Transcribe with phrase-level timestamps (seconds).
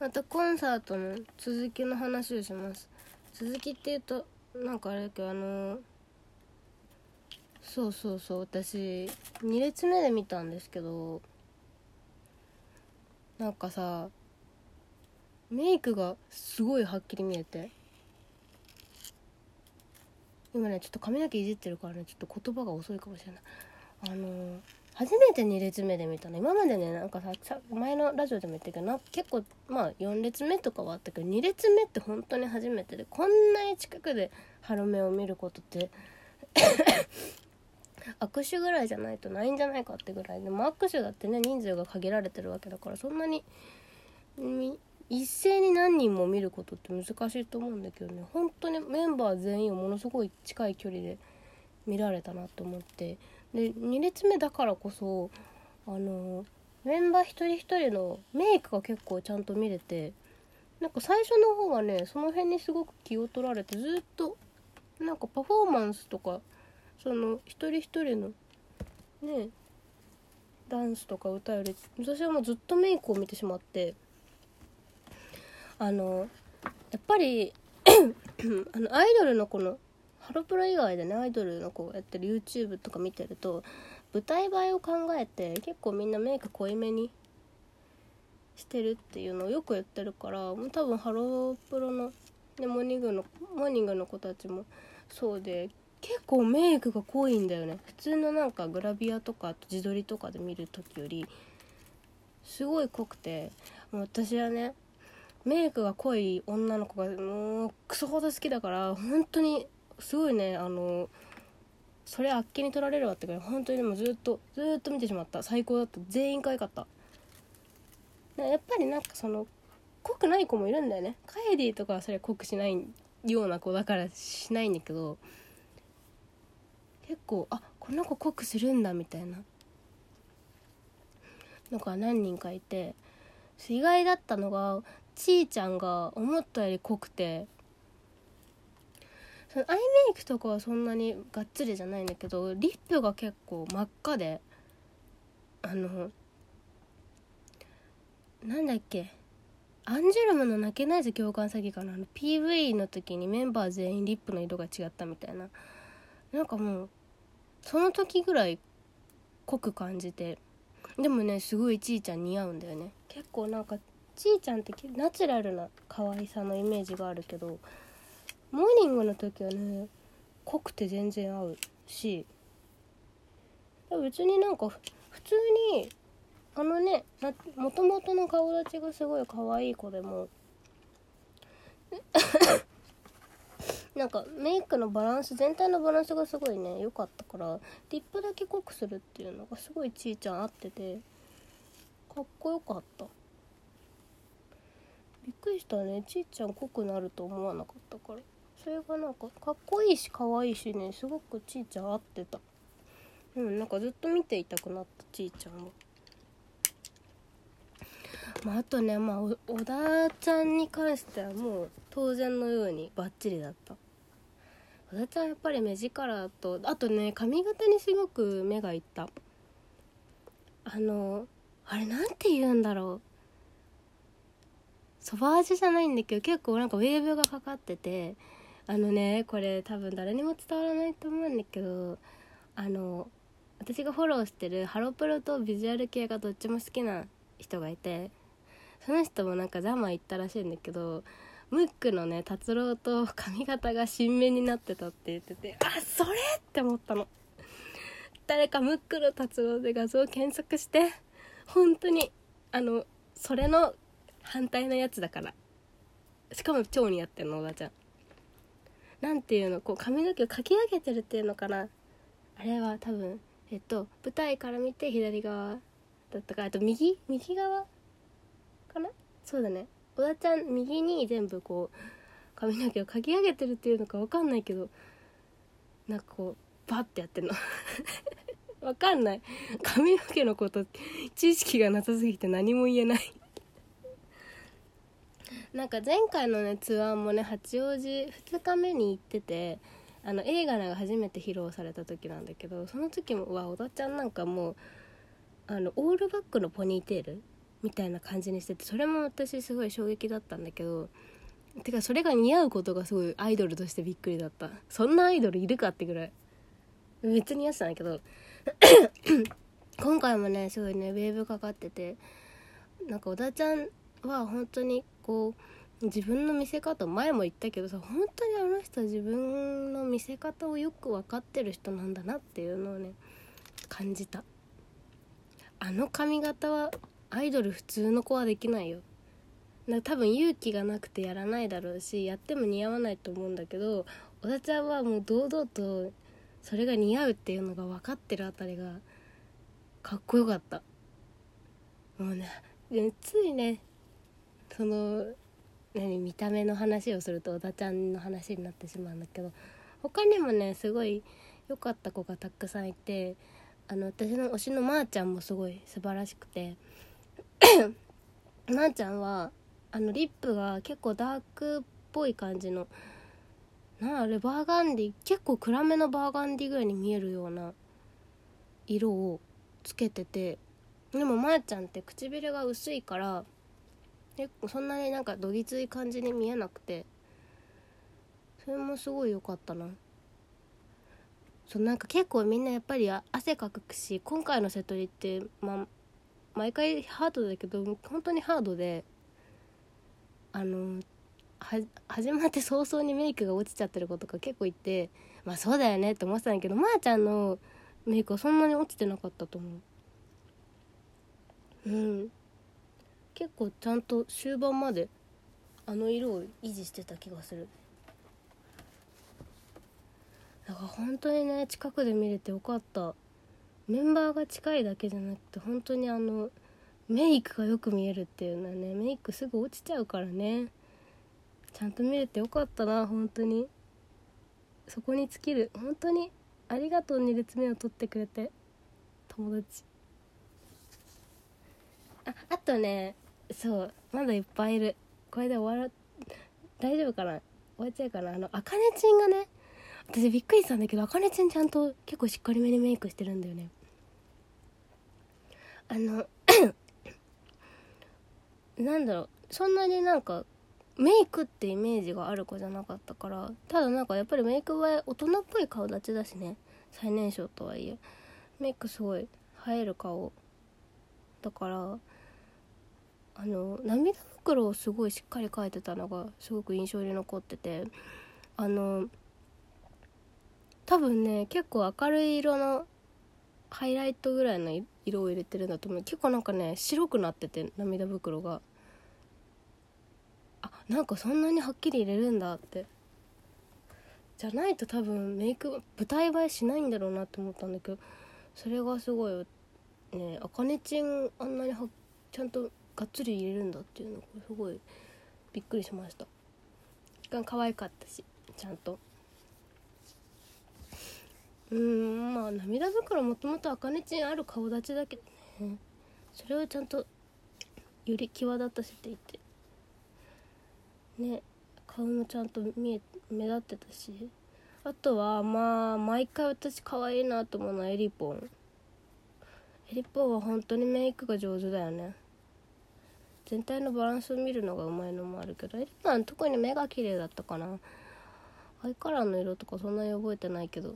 [0.00, 2.88] またコンサートの続きの話をします。
[3.32, 5.78] 続きっていうとなんかあれだけどあの
[7.62, 9.08] そうそうそう私
[9.42, 11.20] 2列目で見たんですけど
[13.38, 14.08] なんかさ
[15.50, 17.70] メイクがすごいはっきり見えて
[20.54, 23.42] 今ねちょっと髪の毛いじってるからねちょっと言葉が遅いかもしれない。
[24.10, 24.60] あの
[24.94, 26.38] 初めて2列目で見たの。
[26.38, 34.30] 今までねなんかさ前のラジオでも言ったけどな結構まあ4列目とかはあったけど2列目って本当に初めてでこんなに近くで
[34.60, 35.90] ハロメを見ることって
[38.20, 43.42] 握手ぐらいじゃないとないんじゃないかってぐらいでも握手だってね人数が限られてるわけだからそんなに
[45.10, 51.18] 一斉に何人も見ることって難しいと思うんだけどね本当にメンバー全員をものすごい近い距離で
[51.86, 53.18] 見られたなと思って
[53.54, 55.30] で2列目だからこそ
[55.86, 56.44] あの
[56.84, 60.12] メンバー一人一人のメイクが結構ちゃんと見れて
[60.80, 64.36] なんか最初の方はねその辺にすごく気を取られてずっと
[64.98, 66.40] なんかパフォーマンスとか
[67.02, 68.28] その一人一人の
[69.22, 69.48] ね
[70.68, 73.94] ダンスとか歌より私はもうずっとメイクを見てしまって
[75.78, 76.28] あの
[76.90, 77.52] やっぱり
[77.86, 79.78] あのアイドルのこの
[80.26, 83.62] ハロプロ以外でねアイドルの子がやってる YouTube とか見てると
[84.12, 87.10] 舞台映えを考えて結構みんなメイク濃いめに
[88.56, 92.12] してるっていうのをよく言ってるからもう多分ハロプロの、
[92.58, 94.64] ね、モーニングのモーニングの子たちも
[95.10, 95.68] そうで
[96.00, 97.78] 結構メイクが濃いんだよね。
[97.86, 101.26] 普通のなんかグラビアとか自撮りとかで見る時より
[102.44, 103.50] すごい濃くて
[103.90, 104.74] もう私はね
[105.44, 109.66] メイクが濃い女の子がもうクソほど好きだから本当に
[109.98, 111.08] すごいねあの
[112.04, 115.42] それあっけに取られるわってから本当にでもずっとずっと見てしまった。
[115.42, 116.00] 最高だった。
[116.08, 116.86] 全員可愛かった。
[118.36, 119.46] やっぱりなんかその
[120.02, 121.16] 濃くない子もいるんだよね。
[121.26, 122.86] カエディとかはそれ濃くしない
[123.24, 125.16] ような子だからしないんだけど
[127.06, 129.38] 結構あこの子濃くするんだみたいな。
[131.72, 132.94] のが何人かいて
[133.68, 134.82] 意外だったのが
[135.14, 137.46] ちーちゃんが思ったより濃くて
[139.54, 144.40] そのアイメイクとかはそんなにがっつりじゃないんだけどリップが結構真っ赤で
[145.62, 146.10] あの
[148.44, 149.12] なんだっけ
[149.84, 155.48] アンジュルムの泣けないぜ共感詐欺かなあの PV の時にメンバー全員リップの色が違ったみたいな。
[156.32, 156.88] なんかもう
[157.62, 158.58] その時ぐらい
[159.46, 160.38] 濃く感じて
[160.98, 162.92] でもねすごいちーちゃん似合うんだよね。
[163.06, 163.76] 結構なんか
[164.16, 167.58] ちーちゃんってナチュラルな可愛さのイメージがあるけど
[168.54, 169.88] モーニングの時はね
[170.44, 171.56] 濃くて全然合う
[171.88, 172.24] し
[173.90, 175.34] 別になんか普通
[175.72, 175.88] に
[176.54, 177.04] あのね
[177.56, 180.28] もともとの顔立ちがすごい可愛い子でも
[183.96, 187.58] なんかメイクのバランス全体のバランスがすごいね良かったから
[187.90, 191.00] リップだけ濃くするっていうのがすごいちーちゃん合ってて
[192.14, 193.06] かっこよかった。
[195.24, 196.04] びっくりしたね。
[196.06, 198.33] ちーちゃん濃くなると思わなかったから。
[198.64, 202.40] それがなんかかっこいいし可愛いしねすごくちーちゃん合ってた。
[203.36, 205.64] うんなんかずっと見ていたくなったちーちゃんは。
[208.42, 213.74] まあ、あとね、まあ、小田ちゃんに関してはもう当然のようにバッチリだった。
[214.90, 219.10] 小田ちゃんやっぱり目力とあとね髪型にすごく目がいった。
[220.64, 221.26] あの
[221.66, 223.00] あれなんて言うんだろう。
[225.00, 228.16] ソバージュじゃないんだけど結構なんかウェーブがかかってて
[228.66, 231.98] あのねこれ多分誰にも伝わらないと思うんだけど
[232.56, 233.08] あの
[233.58, 237.04] 私がフォローしてるハロプロとビジュアル系がどっちも好きな
[237.38, 238.10] 人がいて
[238.86, 241.02] その人もなんかザマ行ったらしいんだけど
[241.50, 247.06] ムックのね達郎と髪型が新芽になってたって言っててあそれって思ったの。
[248.26, 250.94] 誰かムックの達郎で画像検索して
[251.46, 252.10] 本当に
[252.52, 253.74] あのそれの
[254.22, 255.34] 反対のやつだから。
[256.32, 257.70] しかも超似合ってんの小田ちゃん。
[259.00, 261.68] なんていうのこう髪の毛をかき上げてるっていうのかな。
[262.36, 263.20] あれは多分
[263.50, 265.58] えっと舞台から見て左側
[266.10, 266.98] だったかあと右？
[267.08, 267.64] 右側？
[268.72, 268.88] かな？
[269.24, 269.66] そうだね。
[269.96, 271.76] 小田ちゃん右に全部こう
[272.34, 274.68] 髪の毛をかき上げてるっていうのか分かんないけど
[275.86, 276.36] なんかこ
[276.66, 277.34] うバッてやってんの。
[278.60, 279.22] 分かんない。
[279.62, 280.64] 髪の毛のこと
[281.14, 282.98] 知識がなさすぎて何も言えない。
[285.54, 289.60] なんか前回のねツアーもね八王子2日目に行ってて
[290.04, 294.56] あの映画が初めて披露された時なんだけどその時もわ小田ちゃんなんかもう
[295.46, 297.22] あのオールバックのポニーテール
[297.62, 300.88] みたいな感じにしててそれも私すごい衝撃だったんだけど
[301.62, 304.50] てかそれが似合うことがすごいアイドルとしてびっくりだった。
[304.68, 306.12] そんなアイドルいるかってぐらい。
[307.02, 308.00] めっちゃ似合ってたんだけど
[309.78, 311.96] 今回もねすごいねウェーブかかってて
[312.88, 313.68] なんか小田ちゃん
[314.02, 315.34] は本当にこ
[315.82, 322.92] う自分の見せ方前も言ったけどさ本当にあの人は自分の見せ方をよく分かってる人なんだなっていうのをね
[323.68, 324.24] 感じた。
[325.58, 326.70] あの髪型は
[327.10, 328.80] アイドル普通の子はできないよ。
[329.68, 333.86] だ多分勇気がなくてやらないだろうしやっても似合わないと思うんだけど
[334.22, 335.92] 小田ちゃんはもう堂々と
[336.42, 338.72] それが似合うっていうのが分かってるあたりが
[339.82, 340.62] かっこよかった。
[341.98, 342.28] もうね
[343.00, 343.60] ついね
[344.56, 345.04] その
[345.74, 349.32] 何見た目の話をすると小田ちゃんの話になってしまうんだけど
[349.82, 351.02] 他にもねすごい
[351.48, 353.16] 良かった子がたくさんいて
[353.66, 356.54] あの私の推しのまーちゃんもすごい素晴らしくて
[358.46, 359.32] まーちゃんは
[359.72, 361.62] あのリップが結構ダークっ
[361.92, 362.68] ぽい感じの
[363.80, 367.52] なあれバーガンディ結構暗めのバーガンディぐらいに見えるような
[368.68, 369.20] 色を
[369.64, 370.38] つけてて
[370.92, 373.24] でもまーちゃんって唇が薄いから
[374.16, 376.84] 結構そんなになんかどぎつい感じに見えなくて
[378.44, 379.66] それもすごい良かったな。
[381.46, 385.66] そうなんか結構みんなやっぱり汗かくし今回の瀬戸りってまあ
[386.34, 388.82] 毎回ハードだけど本当にハードで
[390.32, 390.80] あの
[391.86, 394.88] 始まって早々にメイクが落ちちゃってる子とか結構いて
[395.24, 397.38] まあそうだよねって思ってたんだけどまー、あ、ちゃんの
[397.86, 399.48] メイクはそんなに落ちてなかったと思
[401.66, 401.70] う。
[401.70, 402.10] うん。
[403.14, 404.88] 結構ちゃんと終盤まで
[405.66, 407.46] あの色を維持してた気がする。
[410.46, 412.94] だから本当にね近くで見れてよかった。
[413.66, 416.28] メンバーが近いだけじゃなくて本当にあの
[416.86, 420.48] メイクがよく見えるっていうのはねメイクすぐ落ちちゃうからね。
[421.52, 423.48] ちゃんと見れてよかったな本当に。
[424.66, 425.50] そこに尽きる。
[425.54, 426.10] 本当に
[426.48, 428.30] ありがとう2列目を取ってくれて
[429.08, 429.62] 友達。
[432.06, 432.94] ああとね
[433.36, 434.76] そうまだいっぱいいる。
[435.10, 435.72] これで終わる
[436.58, 437.20] 大丈夫かな？
[437.56, 438.14] 終わっちゃうかな？
[438.14, 439.28] あのあかねちんがね
[439.88, 443.48] 私びっくりしたんだけどあかねちんちゃんと結構しっかりめにメイクしてるんだよね。
[445.68, 446.06] あの
[448.58, 449.08] なんだろう。
[449.30, 450.24] そんなになんか
[450.78, 456.36] メイクってイメージがある子じゃなかったからただなんかやっぱりメイクは大人っぽい顔立ちだしね。
[456.70, 457.78] 最年少とはいえ。
[458.40, 459.08] メイクすごい
[459.48, 460.12] 映える顔
[461.22, 461.78] だから
[463.16, 467.64] あの涙袋をすごいしっかり描いてたのがすごく印象に残ってて
[468.36, 468.86] あの
[470.66, 472.66] 多分ね結構明るい色の
[473.50, 474.50] ハイライトぐらいの
[474.84, 475.82] 色を入れてるんだと思う。
[475.82, 478.40] 結構なんかね白くなってて涙袋が。
[480.42, 482.66] あなんかそんなにはっきり入れるんだって。
[484.18, 487.78] じゃないと多分メイク舞台映えしないんだろうなって思ったんだけど
[488.34, 489.26] それがすごい
[489.92, 491.66] ねあかねちんあんなには
[492.12, 494.60] ちゃんとがっつり入れるんだっていうのがすごい
[495.32, 496.06] びっくりしました。
[497.24, 498.04] 可愛かったし
[498.36, 498.78] ちゃんと。
[501.50, 504.96] うんまあ涙袋もともとあかねちんある顔立ちだけ
[505.38, 505.56] どね。
[506.12, 506.86] それをちゃんとよ
[507.86, 509.20] り際立たせていて。
[510.98, 511.22] ね
[511.66, 514.08] 顔もちゃんと見え目立ってたし。
[514.64, 518.30] あとはまあ毎回私可愛いなと思うのはエリポン。
[519.70, 521.94] エリポンは本当にメイクが上手だよね。
[523.26, 527.58] 全体のバランスを見るのがうまいのもあるけどエリポン特に目が綺麗だったかな。
[528.62, 530.74] アイカラーの色とかそんなに覚えてないけど。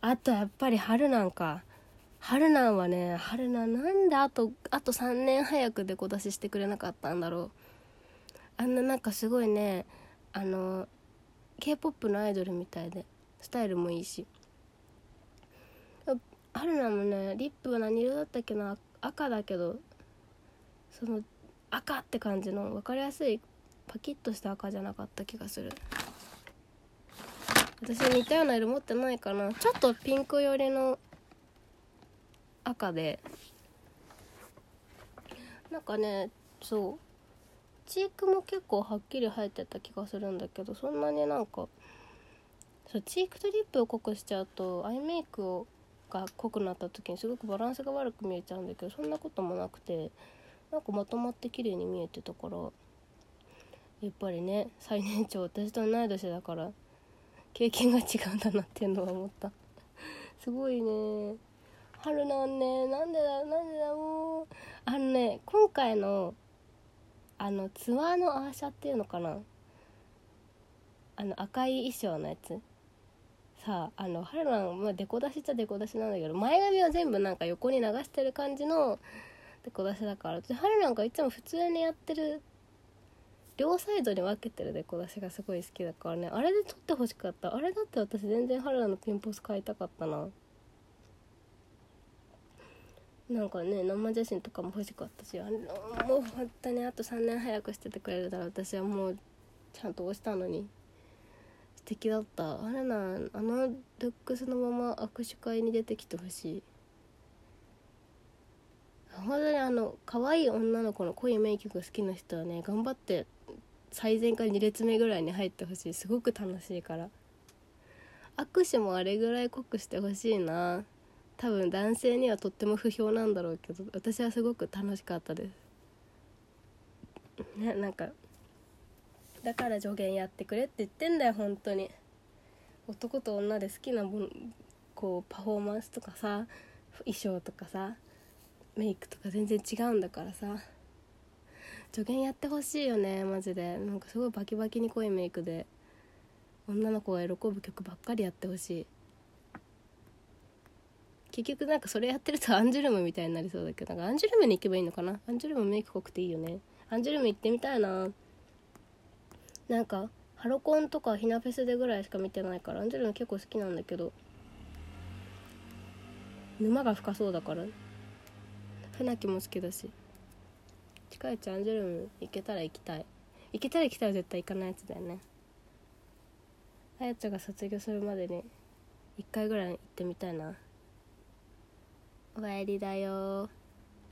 [0.00, 1.62] あとやっぱり春なんか。
[2.20, 7.50] 春なんはね春なんなんであとあと3年早くでこ出ししてくれなかったんだろう。
[8.56, 9.86] あんななんかすごいね
[10.32, 10.88] あの
[11.60, 13.04] k p o p のアイドルみたいで
[13.40, 14.26] スタイルもいいし。
[16.52, 18.76] 春菜もねリップは何色だったっけな？
[19.00, 19.76] 赤だけど
[20.98, 21.20] その
[21.70, 23.40] 赤って感じの分かりやすい
[23.86, 25.72] パキッとした赤じゃなかった気がする。
[27.80, 29.52] 私似たような色持ってないかな。
[29.54, 30.98] ちょっとピンク寄りの
[32.64, 33.20] 赤で。
[35.70, 36.98] なんかねそう。
[37.86, 41.68] チークも結構はっきり入ってた気がするんだけどそんなになんか
[42.90, 45.66] そうチークとリップを濃くしちゃうとアイメイクを
[46.10, 50.10] が濃くなった時にすごくバランスが悪く見えちゃうんだけどそんなこともなくて。
[50.70, 52.56] なんかまとまって綺麗に見えてたから
[54.00, 56.70] やっぱりね最年長私と同い年だから
[57.54, 59.50] 経験が違うんだなっていうのは思った。
[60.38, 61.34] すごいね。
[61.98, 62.86] 春なんね。
[62.86, 64.46] なんでだなんでだもう。
[64.84, 66.34] あのね今回の
[67.36, 69.38] あのツアーのアーシャっていうのかな。
[71.16, 72.60] あの赤い衣装のやつ。
[73.64, 79.00] さああの春菜まあデコ出しっちゃデコ出しなんだけど前髪は全部なんか横に流してる感じの
[79.64, 82.40] デコ出しだから春なんかいつも普通にやってる
[83.56, 86.30] 両サイドに分けてるデコ出しがすごい好きだからね。
[86.32, 87.54] あれで撮ってほしかった。
[87.54, 90.28] あれだって私全然春菜のピンポス買いたかったな。
[93.28, 95.50] なんかね生写真とかも欲しかったしあの
[96.06, 99.18] もう本当にあと3年早くしててくれたら私はもう
[99.74, 100.68] ちゃんと押したのに。
[101.74, 102.62] 素敵だった。
[102.62, 106.62] あれなあのルックスのまま握手会に出てきてほしい。
[109.20, 113.26] 本当にあの可愛い女の子の濃いメイクが好きな人はね頑張って
[113.90, 115.94] 最前か2列目ぐらいに入ってほしい。
[115.94, 117.08] すごく楽しいから。
[118.36, 120.84] 握手もあれぐらい濃くしてほしいな。
[121.36, 125.50] 多分男性にはとっても不評なんだろうけど私はすごく楽しかったです。
[127.56, 128.08] ねなんか
[129.42, 131.90] だから助言やってくれって言ってんだよ本当に。
[132.86, 134.54] 男と女で好きなもん
[134.94, 136.46] こうパフォーマンスとかさ
[137.04, 137.96] 衣装とかさ。
[138.78, 140.56] メイクとか全然違うんだからさ。
[141.92, 143.76] 助言やってほしいよねマジで。
[143.76, 145.66] なんかすごいバキバキに濃いメイクで。
[146.68, 148.86] 女の子が喜ぶ曲ばっかりやってほしい。
[151.32, 155.18] 結局なんかそれやってるとアンジュルムみたいになりそうだけどなんかアンジュルムに行けばいいのかな？
[155.28, 156.60] アンジュルムメイク濃くていいよね。
[156.88, 158.08] アンジュルム行ってみたいな。
[159.68, 164.12] なんかハロコンとかひなフェスでぐらいしか見てないからアンジュルム結構好きなんだけど。
[166.60, 167.64] 沼が深そうだから。
[168.98, 169.88] 船木も好きだし。
[171.08, 173.06] 近いうちアンジュルム行けたら行きたい。
[173.52, 175.18] 行けたら行きたいは絶対行かないやつだよね。
[177.00, 178.42] あやちゃんが卒業するまでに
[179.20, 180.52] 1回ぐらい行ってみたいな。
[182.36, 183.48] お帰りだよ。